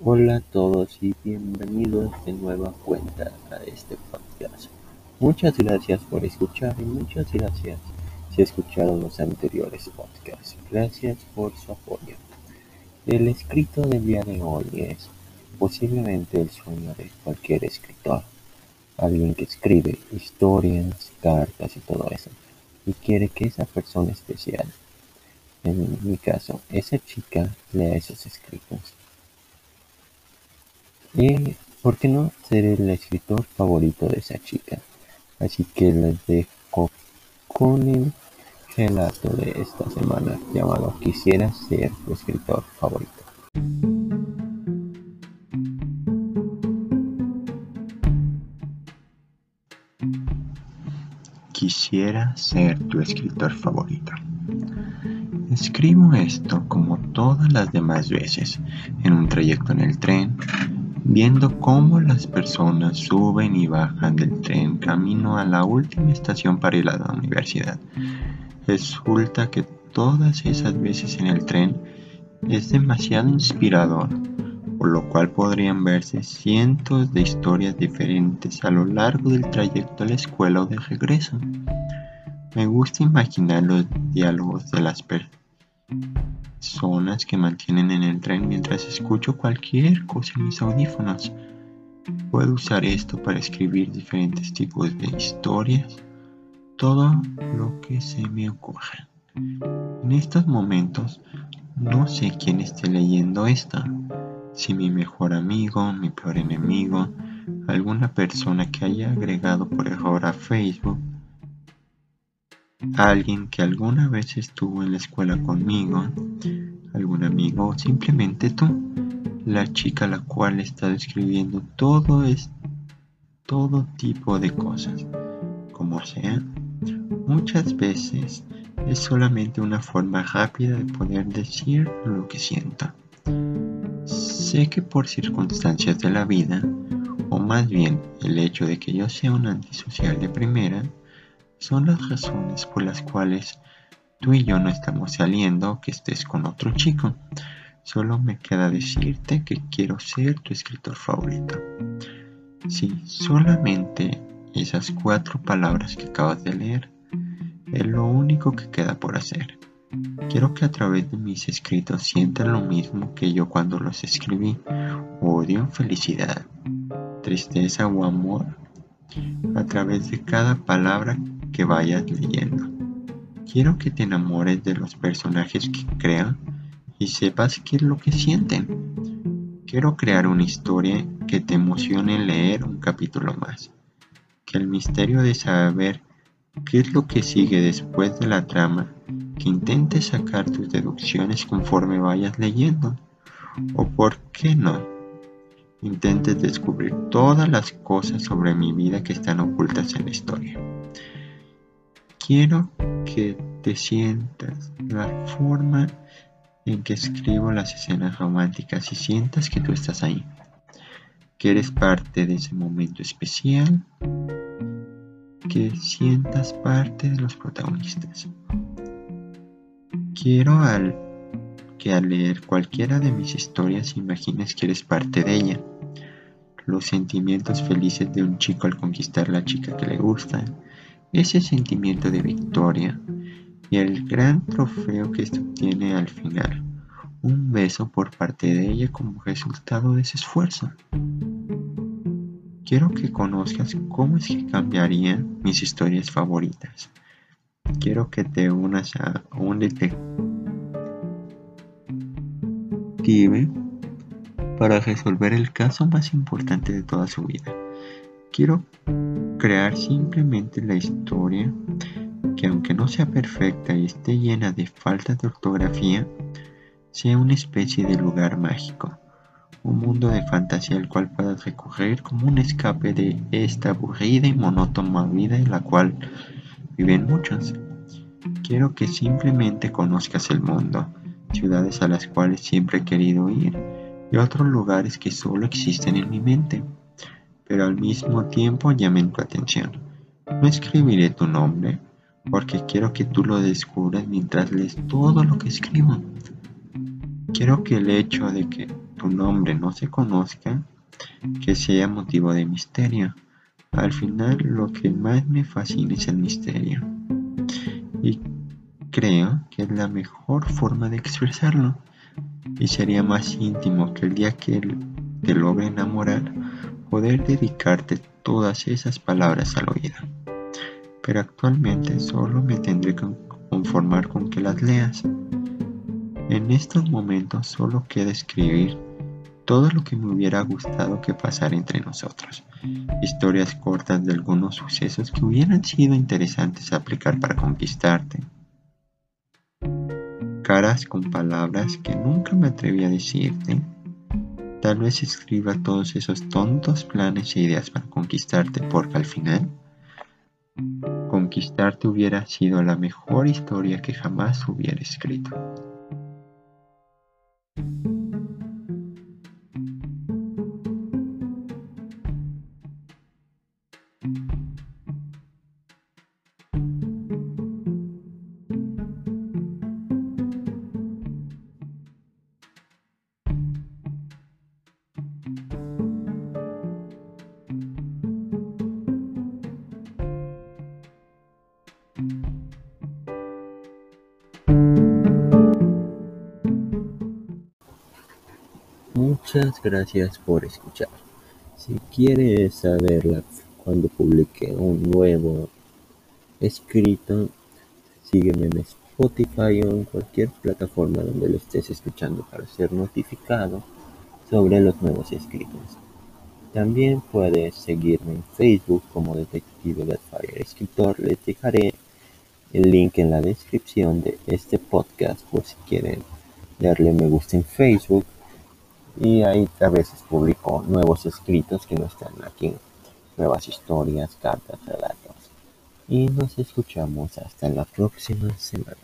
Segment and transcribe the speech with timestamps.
[0.00, 4.70] Hola a todos y bienvenidos de nueva cuenta a este podcast.
[5.18, 7.80] Muchas gracias por escuchar y muchas gracias
[8.32, 10.54] si escucharon los anteriores podcasts.
[10.70, 12.14] Gracias por su apoyo.
[13.06, 15.08] El escrito del día de hoy es
[15.58, 18.22] posiblemente el sueño de cualquier escritor.
[18.98, 22.30] Alguien que escribe historias, cartas y todo eso.
[22.86, 24.68] Y quiere que esa persona especial,
[25.64, 28.94] en mi caso, esa chica, lea esos escritos.
[31.14, 34.78] Y, ¿por qué no ser el escritor favorito de esa chica?
[35.38, 36.90] Así que les dejo
[37.46, 38.12] con el
[38.76, 43.12] relato de esta semana llamado Quisiera ser tu escritor favorito.
[51.52, 54.12] Quisiera ser tu escritor favorito.
[55.50, 58.60] Escribo esto como todas las demás veces,
[59.02, 60.36] en un trayecto en el tren,
[61.08, 66.76] viendo cómo las personas suben y bajan del tren camino a la última estación para
[66.76, 67.80] ir a la universidad.
[68.66, 71.78] Resulta que todas esas veces en el tren
[72.46, 74.10] es demasiado inspirador,
[74.76, 80.08] por lo cual podrían verse cientos de historias diferentes a lo largo del trayecto a
[80.08, 81.38] la escuela o de regreso.
[82.54, 85.37] Me gusta imaginar los diálogos de las personas
[87.26, 91.32] que mantienen en el tren mientras escucho cualquier cosa en mis audífonos.
[92.30, 95.96] Puedo usar esto para escribir diferentes tipos de historias,
[96.76, 97.12] todo
[97.56, 99.08] lo que se me ocurra.
[99.34, 101.20] En estos momentos
[101.76, 103.84] no sé quién esté leyendo esto,
[104.52, 107.08] si mi mejor amigo, mi peor enemigo,
[107.68, 110.98] alguna persona que haya agregado por error a Facebook
[112.96, 116.06] alguien que alguna vez estuvo en la escuela conmigo,
[116.94, 118.66] algún amigo o simplemente tú,
[119.44, 122.50] la chica a la cual está describiendo todo es
[123.46, 125.06] todo tipo de cosas,
[125.72, 126.40] como sea.
[127.26, 128.44] Muchas veces
[128.86, 132.92] es solamente una forma rápida de poder decir lo que siento.
[134.04, 136.62] Sé que por circunstancias de la vida,
[137.28, 140.82] o más bien el hecho de que yo sea un antisocial de primera,
[141.58, 143.58] son las razones por las cuales
[144.20, 147.14] tú y yo no estamos saliendo que estés con otro chico.
[147.82, 151.58] Solo me queda decirte que quiero ser tu escritor favorito.
[152.68, 154.20] Si solamente
[154.54, 156.90] esas cuatro palabras que acabas de leer
[157.72, 159.58] es lo único que queda por hacer.
[160.28, 164.58] Quiero que a través de mis escritos sientas lo mismo que yo cuando los escribí.
[165.20, 166.44] Odio, felicidad,
[167.22, 168.46] tristeza o amor.
[169.54, 171.16] A través de cada palabra
[171.52, 172.68] que vayas leyendo.
[173.50, 176.38] Quiero que te enamores de los personajes que crean
[176.98, 179.62] y sepas qué es lo que sienten.
[179.66, 183.70] Quiero crear una historia que te emocione leer un capítulo más.
[184.44, 186.02] Que el misterio de saber
[186.64, 188.92] qué es lo que sigue después de la trama,
[189.38, 192.96] que intentes sacar tus deducciones conforme vayas leyendo.
[193.74, 194.86] O por qué no,
[195.82, 200.77] intentes descubrir todas las cosas sobre mi vida que están ocultas en la historia.
[202.28, 202.70] Quiero
[203.06, 205.08] que te sientas la
[205.38, 205.86] forma
[206.66, 210.22] en que escribo las escenas románticas y sientas que tú estás ahí,
[211.38, 213.82] que eres parte de ese momento especial,
[215.48, 218.28] que sientas parte de los protagonistas.
[220.14, 220.60] Quiero
[221.78, 225.60] que al leer cualquiera de mis historias imagines que eres parte de ella.
[226.66, 230.44] Los sentimientos felices de un chico al conquistar la chica que le gusta,
[231.12, 233.00] ese sentimiento de victoria
[233.70, 236.62] y el gran trofeo que esto obtiene al final,
[237.22, 240.72] un beso por parte de ella como resultado de ese esfuerzo.
[242.64, 246.90] Quiero que conozcas cómo es que cambiarían mis historias favoritas.
[247.80, 250.08] Quiero que te unas a un detective
[254.58, 257.54] para resolver el caso más importante de toda su vida.
[258.32, 258.64] Quiero
[259.38, 261.52] crear simplemente la historia
[262.36, 266.06] que aunque no sea perfecta y esté llena de faltas de ortografía,
[266.90, 268.98] sea una especie de lugar mágico,
[269.62, 274.34] un mundo de fantasía al cual puedas recorrer como un escape de esta aburrida y
[274.34, 275.96] monótona vida en la cual
[276.76, 277.54] viven muchos.
[278.42, 280.88] Quiero que simplemente conozcas el mundo,
[281.32, 283.56] ciudades a las cuales siempre he querido ir
[284.10, 286.62] y otros lugares que solo existen en mi mente
[287.48, 289.72] pero al mismo tiempo llamen tu atención.
[290.30, 291.78] No escribiré tu nombre
[292.30, 296.02] porque quiero que tú lo descubras mientras lees todo lo que escribo.
[297.32, 298.66] Quiero que el hecho de que
[298.96, 300.62] tu nombre no se conozca,
[301.44, 303.14] que sea motivo de misterio.
[303.72, 306.82] Al final lo que más me fascina es el misterio.
[308.02, 308.20] Y
[308.90, 311.78] creo que es la mejor forma de expresarlo.
[312.58, 314.60] Y sería más íntimo que el día que
[315.22, 316.32] te logre enamorar,
[316.90, 319.96] poder dedicarte todas esas palabras al oído.
[321.02, 323.06] Pero actualmente solo me tendré que
[323.50, 325.04] conformar con que las leas.
[326.28, 328.76] En estos momentos solo queda escribir
[329.48, 332.44] todo lo que me hubiera gustado que pasara entre nosotros.
[333.02, 338.22] Historias cortas de algunos sucesos que hubieran sido interesantes aplicar para conquistarte.
[340.42, 343.62] Caras con palabras que nunca me atreví a decirte.
[344.60, 349.48] Tal vez escriba todos esos tontos planes e ideas para conquistarte porque al final
[351.08, 355.30] conquistarte hubiera sido la mejor historia que jamás hubiera escrito.
[389.20, 390.88] Muchas gracias por escuchar.
[391.56, 393.24] Si quieres saber
[393.62, 395.48] cuando publique un nuevo
[396.40, 397.28] escrito,
[398.10, 403.62] sígueme en Spotify o en cualquier plataforma donde lo estés escuchando para ser notificado
[404.30, 405.76] sobre los nuevos escritos.
[406.54, 410.98] También puedes seguirme en Facebook como Detective Deadfire Escritor.
[411.00, 411.74] Les dejaré
[412.52, 416.02] el link en la descripción de este podcast por si quieren
[416.58, 418.06] darle me gusta en Facebook
[418.96, 422.54] y ahí a veces publico nuevos escritos que no están aquí,
[423.16, 425.16] nuevas historias, cartas, relatos.
[425.88, 428.76] Y nos escuchamos hasta la próxima semana.